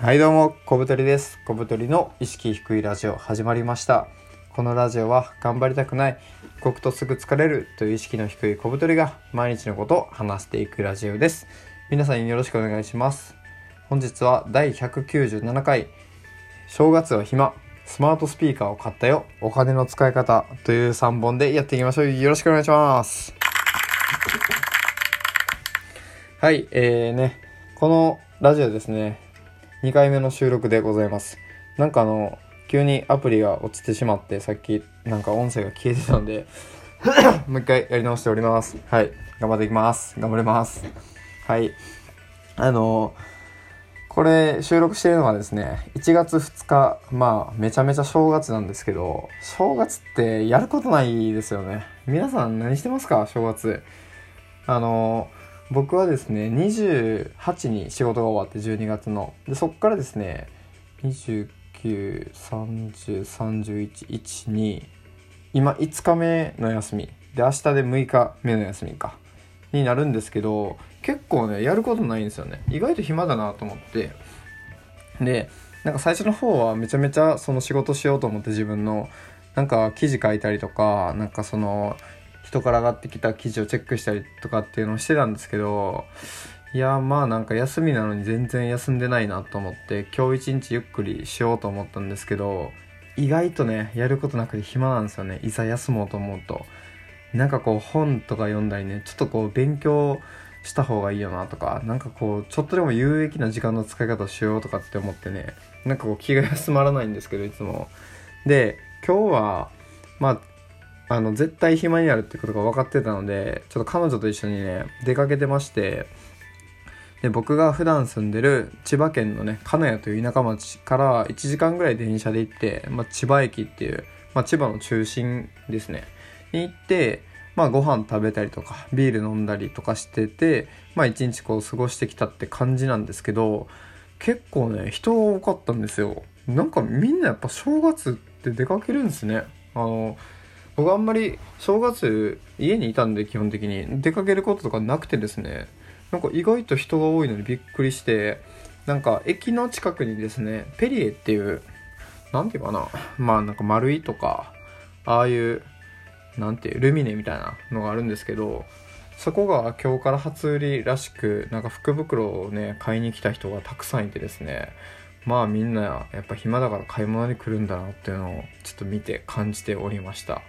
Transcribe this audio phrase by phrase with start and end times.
[0.00, 1.40] はいどうも、小太りです。
[1.44, 4.06] 小太りの意識低いラジオ始まりました。
[4.54, 6.18] このラジオは頑張りたくない、
[6.62, 11.48] 動くとすぐ疲れるという意識の低い小太りが毎日のことを話していくラジオです。
[11.90, 13.34] 皆さんよろしくお願いします。
[13.88, 15.88] 本日は第197回、
[16.68, 17.52] 正月は暇、
[17.84, 22.12] スマートスピーカーを買ったよ、お金の使い方という3本でやっていきましょう。
[22.12, 23.34] よろしくお願いします。
[26.40, 27.40] はい、えーね、
[27.74, 29.26] このラジオですね、
[29.82, 31.38] 2回目の収録でございます。
[31.76, 32.36] なんかあの、
[32.66, 36.46] 急にアプリが落ちてしまって、さっきなんか音声が消えてたので、
[37.46, 38.76] もう一回やり直しております。
[38.90, 40.18] はい、頑張っていきます。
[40.18, 40.84] 頑張ります。
[41.46, 41.70] はい。
[42.56, 43.14] あの、
[44.08, 51.86] これ収録してるのがですね、1月2日、まあ、めちゃめちゃ正月なんですけど、正月ってやることないですよね。
[52.06, 53.28] 皆さん何してますか？
[53.28, 53.84] 正月。
[54.66, 55.28] あの、
[55.70, 59.34] 僕はですね、28に仕事が終わって12月の。
[59.46, 60.48] で、そっからですね、
[61.02, 61.48] 29、
[62.32, 64.82] 30、31、1、2、
[65.52, 67.06] 今5日目の休み。
[67.34, 69.16] で、明日で6日目の休みか。
[69.72, 72.64] になるんですけど、結構ね、やることないんですよね。
[72.70, 74.10] 意外と暇だなと思って。
[75.20, 75.50] で、
[75.84, 79.08] なんか最初の方はめちゃめちゃその仕事しようと思って自分の、
[79.54, 81.96] なんか記事書いたりとか、なんかその、
[82.48, 86.06] 人から上がってきた記事をチェックしたりとかっていうのをしてたんですけど、
[86.72, 92.72] いやまあなんか休みなのに全然休んでないなと思って今日一日ゆっくりしようと思ったんですけど
[93.18, 95.40] 意外とねやることなくて暇なんですよね。
[95.42, 96.64] いざ休もうと思うと。
[97.34, 100.18] なんかこう本とか読んだりねちょっとこう勉強
[100.62, 105.48] した方がいいよなとかなんかこうちょっとでも有益な時間の使い方をしようとかって思ってね
[105.84, 107.88] なんかこう気が休まらないんですけどいつも。
[108.46, 109.70] で今日は
[110.18, 110.40] まあ
[111.08, 116.06] あの絶対暇になるってことが分かってたのでちょっと彼女と一緒にね出かけてまして
[117.22, 126.04] で僕が普段住んでる千葉県のね金谷という田舎町から1時間ぐらい電車で行って、まあ、千葉駅っていう、まあ、千葉の中心ですね。
[126.52, 127.22] に行って
[127.56, 133.66] まあご飯食べたりとかビール飲んだりとかしててまあ一日こう過ごしてきたって感じなんですけど
[134.20, 136.22] 結構ね人が多かったんですよ。
[136.46, 139.42] なんかみんなやっぱ正月って出かけるんですね。
[139.74, 140.16] あの
[140.78, 144.00] 僕あんまり正月家にいたんで基本的に。
[144.00, 145.66] 出かけることとかなくてですね。
[146.12, 148.40] なんか意外と人が多いのにびっくりして
[148.86, 151.62] なんか駅の近くにですねペリエっていう
[152.32, 152.86] なんていうかな。
[153.18, 154.52] まあなんか丸いとか
[155.04, 155.62] ああいう
[156.36, 158.64] なんていうルミネみたいなのがあるんですけど
[159.16, 164.68] そこが今日から初売りらしくなんか福袋をね買いに来た人がたくさんいてですね。
[165.24, 170.42] まあみんなやっぱ暇だから買い物に来るんだなっていうのをちょっと見て感じておりました。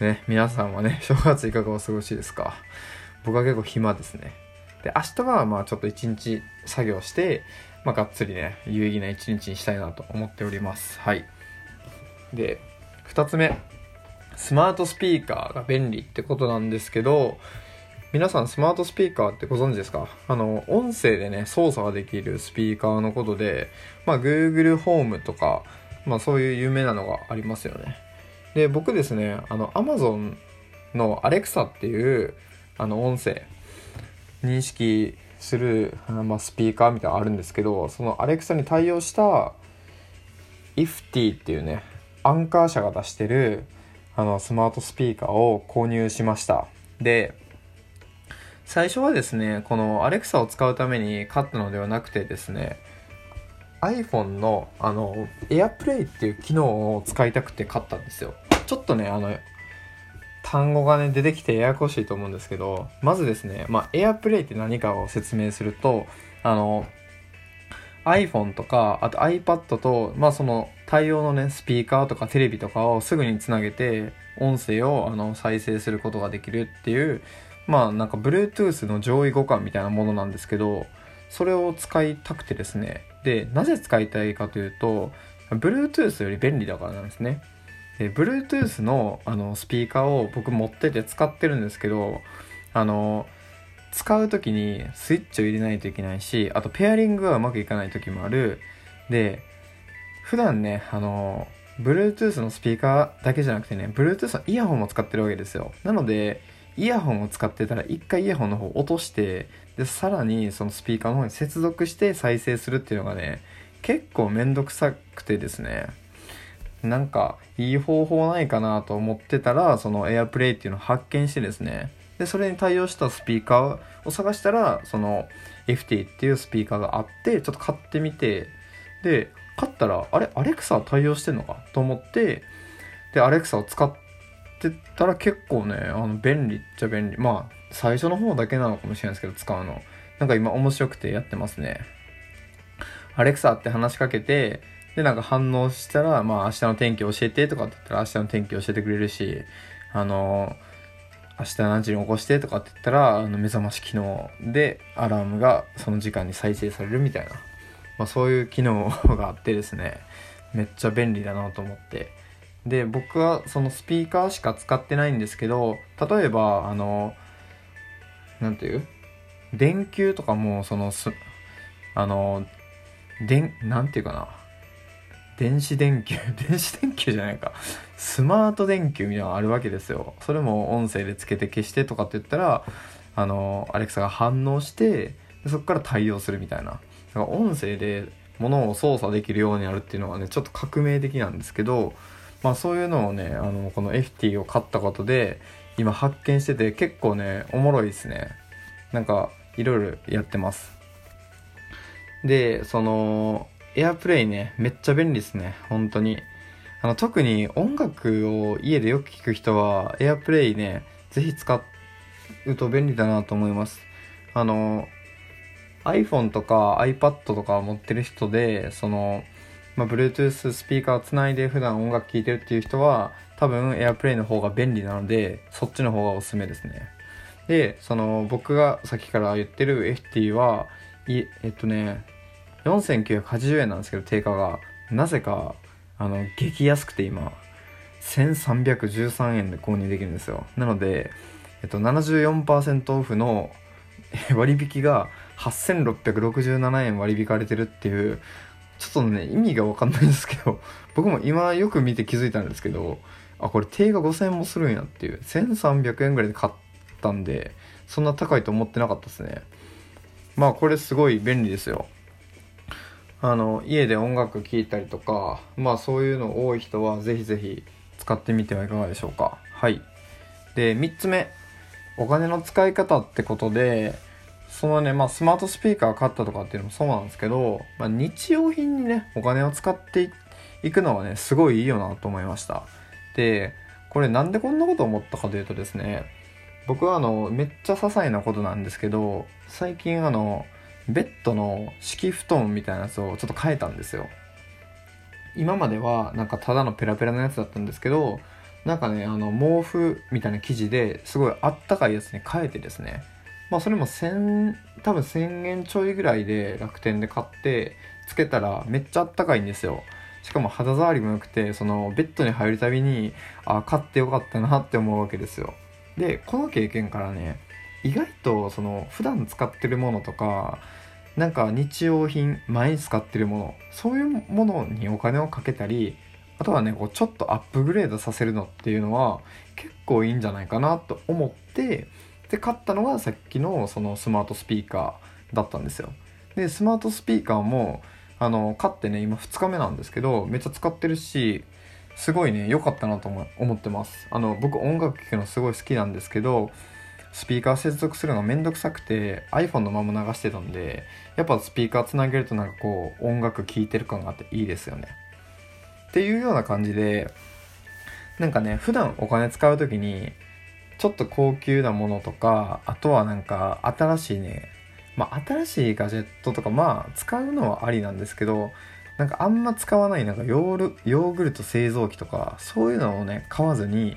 [0.00, 2.54] ね皆さんはね 正月いかがお過ごしですか？
[3.24, 4.32] 僕は結構暇ですね。
[4.82, 7.42] で明日はまあちょっと一日作業して、
[7.84, 10.98] まあ、がっつりね有意義な一日にしたいなと思っております。
[11.00, 11.24] はい。
[12.32, 12.60] で
[13.08, 13.56] 2つ目。
[14.36, 17.38] スマートスピーカーが便利ってことなんですけど
[18.10, 20.08] 皆さんスマートスピーカーってご存知ですか？
[20.28, 23.68] あの音声でね操作ができるスピーカーのことで、
[24.06, 25.62] まあ、Google ホームとか、
[26.06, 27.98] まあ、そういう有名なのがありますよね。
[28.54, 30.36] で僕ですねあの Amazon
[30.94, 32.32] の Alexa っていう
[32.78, 33.42] あの音声
[34.42, 39.52] 認識する、まあ、スピーカーみたいなのあるんですけどその Alexa に対応した
[40.76, 41.82] IFT っていうね
[42.22, 43.64] アンカー社が出してる
[44.16, 46.68] あのスマートスピーカーを購入しました。
[47.02, 47.34] で
[48.68, 52.78] 最初はですねこの Alexa を使うために買ったのではなくてですね
[53.80, 58.34] iPhone のあの AirPlay っていう機能を使いたくて買ったんですよ。
[58.66, 59.34] ちょっとねあの
[60.44, 66.04] 単語がね出てきてややこしいと思うんですけどまずですね、まあ、AirPlay って何かを説明すると
[66.42, 66.84] あの
[68.04, 77.22] iPhone とかあと iPad と、まあ、その対応のねスピーカーとかテレビとかをすぐにつなげて音声をあの再生することができるっていう
[77.68, 80.86] まあなんか Bluetooth の上位互換みたいなものなんですけど
[81.28, 83.04] それを使いたくてですね。
[83.22, 85.12] でなぜ使いたいかというと
[85.50, 87.42] Bluetooth より便利だからなんですね。
[87.98, 92.22] で Bluetooth のあのスピーカーを僕持ってて使ってるんですけど
[92.72, 93.26] あの
[93.92, 98.60] 使う時にスイッチを入れないといけないしあとペアリングがうまくいかない時もある。
[99.10, 99.42] で
[100.24, 101.46] 普段ねあの
[101.80, 105.72] Bluetooth のスピーカーだけじゃなくてね Bluetooth のイヤホンも使ってるわけですよ。
[105.84, 106.40] なので
[106.78, 113.42] イヤホンを使ってたら一回イヤホンの方落としてでさらにそのスピーカーの方に接続して再生するっていうのがね
[113.82, 115.88] 結構めんどくさくてですね。
[116.82, 121.90] なんかいい方法ないかなと思ってたらその AirPlay っていうのを発見してですね。
[122.18, 125.26] でそれに対応したスピーカーを探したらその
[125.66, 128.46] FT っていうスピーカーがあってちょっと買ってみて
[129.02, 132.42] で買ったらあれアレクサ対応してんのかと思って
[133.14, 134.07] でアレクサを使って
[134.58, 137.16] てたら結構ねあの便利っちゃ便利。
[137.16, 139.82] まあ最初の方だけなのかもしれないですけど使うの。
[140.18, 141.80] なんか今面白くてやってますね。
[143.14, 144.60] アレクサって話しかけて
[144.96, 149.42] でなんか反応したらまあ明日の天気教えてとかって言ったら明日の天気教えてくれるし
[149.92, 150.56] あの
[151.38, 157.30] 明日何時に起こしてとかって言ったらあの目覚まし機能でアラームがその時間に再生されるみたいな、
[157.98, 160.00] まあ、そういう機能があってですね。
[160.54, 162.10] めっちゃ便利だなと思って。
[162.68, 165.76] で僕はそのスピーカーしか使ってないんですけど
[166.08, 167.14] 例えばあの
[168.40, 168.86] 何て言う？
[169.54, 171.10] 電球とかもそのす
[171.94, 172.46] あの
[173.26, 174.28] 電なんて言うかな？
[175.38, 176.16] 電子電球？
[176.48, 177.52] 電子電球じゃないか。
[177.96, 180.14] スマート電球みたいなのあるわけですよ。
[180.20, 182.64] それも音声でつけて消してとかって言ったら
[183.16, 185.14] あのアレクサが反応して
[185.46, 186.72] そこから対応するみたいな。
[186.72, 186.80] だか
[187.14, 188.04] ら音声で
[188.38, 191.94] 物を操作できるようになるっていうのはねちょっと革命的なんですけど
[192.42, 195.40] まあそういうのをねあのこの FT を買ったことで
[195.76, 198.30] 今発見してて結構ねおもろいですね
[198.92, 200.72] なんかいろいろやってます
[202.24, 203.48] でその
[203.78, 206.18] エアプレイね、めっちゃ便利ですね、本当に。
[206.82, 211.62] あの、特に音楽を家でよく聴く人は、エアプレイね、ぜひ使
[212.44, 213.80] うと便利だなと思います。
[214.34, 214.88] あの、
[215.84, 219.22] iPhone とか iPad とか持ってる人で、その、
[219.78, 226.88] まあ、Bluetooth スピーカーをつないで普段音楽聴いてるっていう人は、多分 AirPlay の方が便利なので、そっちの方がおすすめですね。
[227.46, 230.66] で、その、僕がさっきから言ってる FT は、
[231.06, 232.04] いえっとね、
[232.64, 234.60] 4980円なんですけど定価が
[234.90, 235.54] なぜか
[235.98, 237.32] あの激安くて今
[238.02, 241.10] 1313円で購入できるんですよなので、
[241.62, 243.50] えっと、74%オフの
[244.34, 245.08] 割引が
[245.38, 248.18] 8667円割引かれてるっていう
[248.78, 250.60] ちょっとね意味が分かんないんですけど
[250.94, 252.98] 僕も今よく見て気づいたんですけど
[253.38, 256.52] あこれ定価5000円もするんやっていう1300円ぐらいで買っ
[257.00, 257.52] たんで
[257.86, 259.42] そんな高いと思ってなかったですね。
[260.36, 261.86] まあこれすごい便利ですよ。
[263.20, 267.64] あの家で音楽聴いたりとかまあそういうの多い人はぜひぜひ
[267.98, 269.38] 使ってみてはいかがでしょうか。
[269.52, 269.80] はい。
[270.54, 271.30] で3つ目。
[272.00, 273.98] お金の使い方ってことで
[274.58, 280.10] そのねまあスマートスピーカー買ったとかっていうのもそうなんですけど、まあ、日用品にねお金を使って
[280.64, 282.66] いくのはねすごいいいよなと思いました。
[283.14, 283.54] で
[283.88, 286.06] これなんでこんなこと思ったかというとですね
[286.66, 290.44] 僕はあのめっちゃ些細なことなんですけど最近あの
[290.88, 294.08] ベッドの敷布団みたいなやつをちょっと変えたんですよ。
[295.36, 298.18] 今まではなんかただのペラペラのやつだったんですけど
[298.64, 303.04] なんかねあの毛布みたいな生地ですごいあったかいやつに変えてですね
[303.50, 309.82] まあそれも1000多分1000円ちょいぐらいで楽天で買ってつけたらめっちゃあったかいんですよ。
[310.22, 313.14] しかも肌触りも良くてそのベッドに入るたびに
[313.44, 315.54] あ買ってよかったなって思うわけですよ。
[315.96, 317.40] でこの経験からね
[317.82, 320.58] 意外とその普段使ってるものとか
[321.16, 325.96] なんか日用品毎日使ってるものそういうものにお金をかけたり
[326.38, 329.20] あとはねこうちょっとアップグレードさせるのっていうのは
[329.56, 331.88] 結構いいんじゃないかなと思って
[332.30, 335.92] で買ったのがさっきのそのスマートスピーカーだったんですよ。
[336.36, 337.82] でスマートスピーカーも
[338.18, 341.44] あの買ってね今2日目なんですけどめっちゃ使ってるし
[341.96, 344.06] すごいね良かったなと思ってます。
[344.10, 346.50] あの僕音楽聴くのすごい好きなんですけど
[347.12, 350.84] スピーカー接続するのがめんどくさくて iPhone のまま流してたんで
[351.16, 354.88] やっぱスピーカーつなげるとなんかこう音楽聴いてる感があっていいですよね。
[355.88, 357.10] っていうような感じで
[358.18, 360.12] なんかね普段お金使う時に
[360.78, 364.48] ちょっと高級なものとかあとはなんか新しいね
[364.96, 368.52] まあ新しいガジェットとかまあ使うのはありなんですけど
[368.96, 373.96] なんかあんま使わないなんかヨーグルト製造機とかそういうのをね買わずに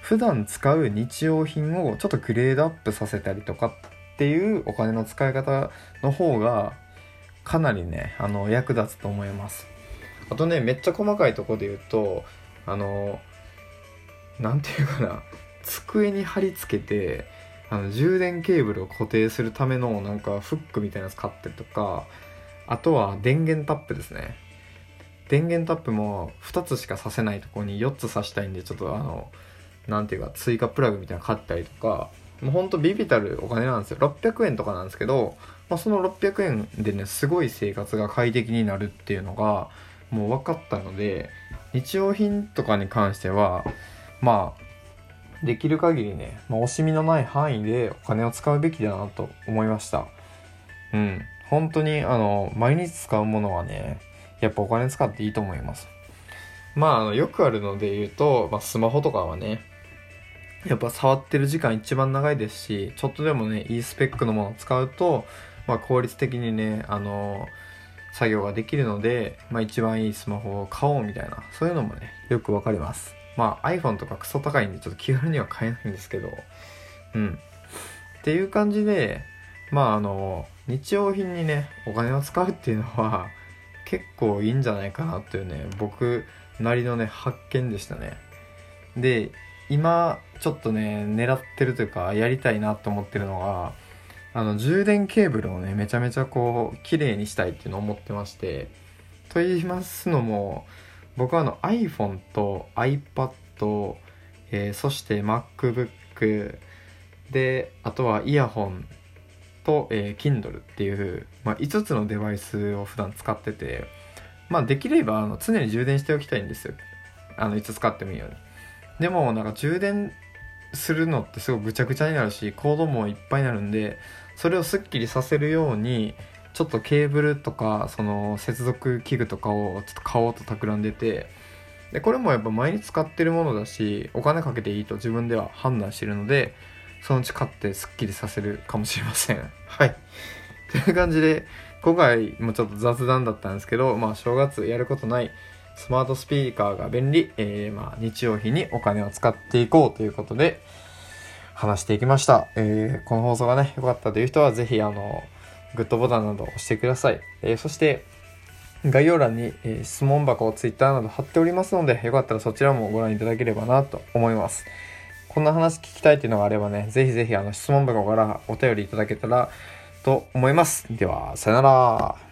[0.00, 5.70] 普段使う日用品をちょっとグレードアップさせたりとかっていうお金の使い方
[6.02, 6.72] の方が
[7.44, 9.66] かなりねあの役立つと思います。
[10.30, 12.24] あとねめっちゃ細かいとこで言うと
[12.66, 13.18] あの
[14.38, 15.22] 何て言うかな。
[15.68, 17.24] 机に貼り付けて
[17.70, 22.06] あの充電ケーブルを固定するためのなんかフックみたいなやつ買ったりとか
[22.66, 24.36] あとは電源タップですね。
[25.28, 29.28] 電源タップも2つしかさせないとこに4つさしたいんでちょっとあの
[29.86, 32.08] なんていうか追加プラグみたいなの買ったりとか
[32.40, 33.98] もうほんとビビたるお金なんですよ。
[33.98, 35.36] 600円とかなんですけど、
[35.68, 39.68] まあ、その600円でねすごい生活が快適になるっていうのが
[40.10, 41.28] もう分かったので
[41.72, 43.64] 日用品とかに関しては
[44.20, 44.67] まあ
[45.42, 50.06] できる限りね、まあ、惜しみのない範囲でお金を使うべきだなと思いました。
[50.92, 51.22] うん。
[51.48, 53.98] 本当にあの毎日使うものはね
[54.40, 55.88] やっぱお金使っていいと思います。
[56.74, 59.60] まああのよくあるので言うと、まあ、スマホとかはね
[60.66, 65.24] やっぱ触ってる時間一番長いですしちょっとでもねいいスペックのものを使うと、
[65.66, 67.46] まあ、効率的にねあの
[68.12, 73.17] 作業ができるので、まあ、一番いいスマホを買おうみたいなそういうのもねよくわかります。
[73.38, 76.28] まあ iPhone とかクソ高いんでちょっと気軽には買えないんですけど
[77.14, 77.38] うん。
[78.18, 79.22] っていう感じで
[79.70, 83.28] まああの日用品にねお金を使うっていうのは
[83.86, 86.24] 結構いいんじゃないかなっていうね僕
[86.58, 88.18] なりのね発見でしたね。
[88.96, 89.30] で
[89.70, 93.72] 今ちょっとね狙ってるというかやりたいなと思ってるのが
[94.34, 98.68] あの充電ケーブルをねめちゃめちゃこう綺麗にしたいっていうのを思ってまして
[99.28, 100.66] と言いますのも
[101.18, 103.96] 僕はあの iPhone と iPad、
[104.52, 106.58] えー、そして MacBook
[107.30, 108.86] であとはイヤホン
[109.64, 113.84] と、えー、Kindle っていう、まあ、5つのデバイスを普段使ってて
[114.48, 116.74] まあできればあの常に充電しておきたいんですよ。
[117.36, 118.34] あのいつ使ってもいいように。
[119.00, 120.12] でもなんか充電
[120.72, 123.98] するのってすごくぐちゃぐちゃになるしコードもいっぱいになるんで
[124.36, 126.14] それをすっきりさせるように
[126.58, 131.28] ちょっとケーブルとかその接続器具とかをちょっと買おうと企んでて
[131.92, 136.56] でこれもやっぱ毎日使ってるものだしお金かけていいと自分では判断してるので
[137.00, 139.94] そのうち買ってすっきりさせるかもしれませんはい
[140.72, 141.46] という感じで
[141.82, 145.30] 今回もちょっと雑談だったんですけどまあ正月やることない
[145.76, 150.60] スマートスピーカーが便利、えー、まあ日用品にお金を使っていこうということで
[151.54, 152.48] 話していきました。
[152.56, 155.24] えー、この放送がね、良かったという人はぜひあの、
[155.74, 157.20] グッドボタンなど押してください。
[157.42, 158.04] え、そして、
[158.84, 164.64] 概要欄に、え、質問箱を Twitter など貼っておりますので、よかったらそちらもご覧いただければなと思います。
[165.28, 169.50] こんな話聞きたいというのがあればね、ぜひぜひあの質問箱からお便りいただけたら
[170.04, 170.86] と思います。
[170.90, 172.27] では、さよなら。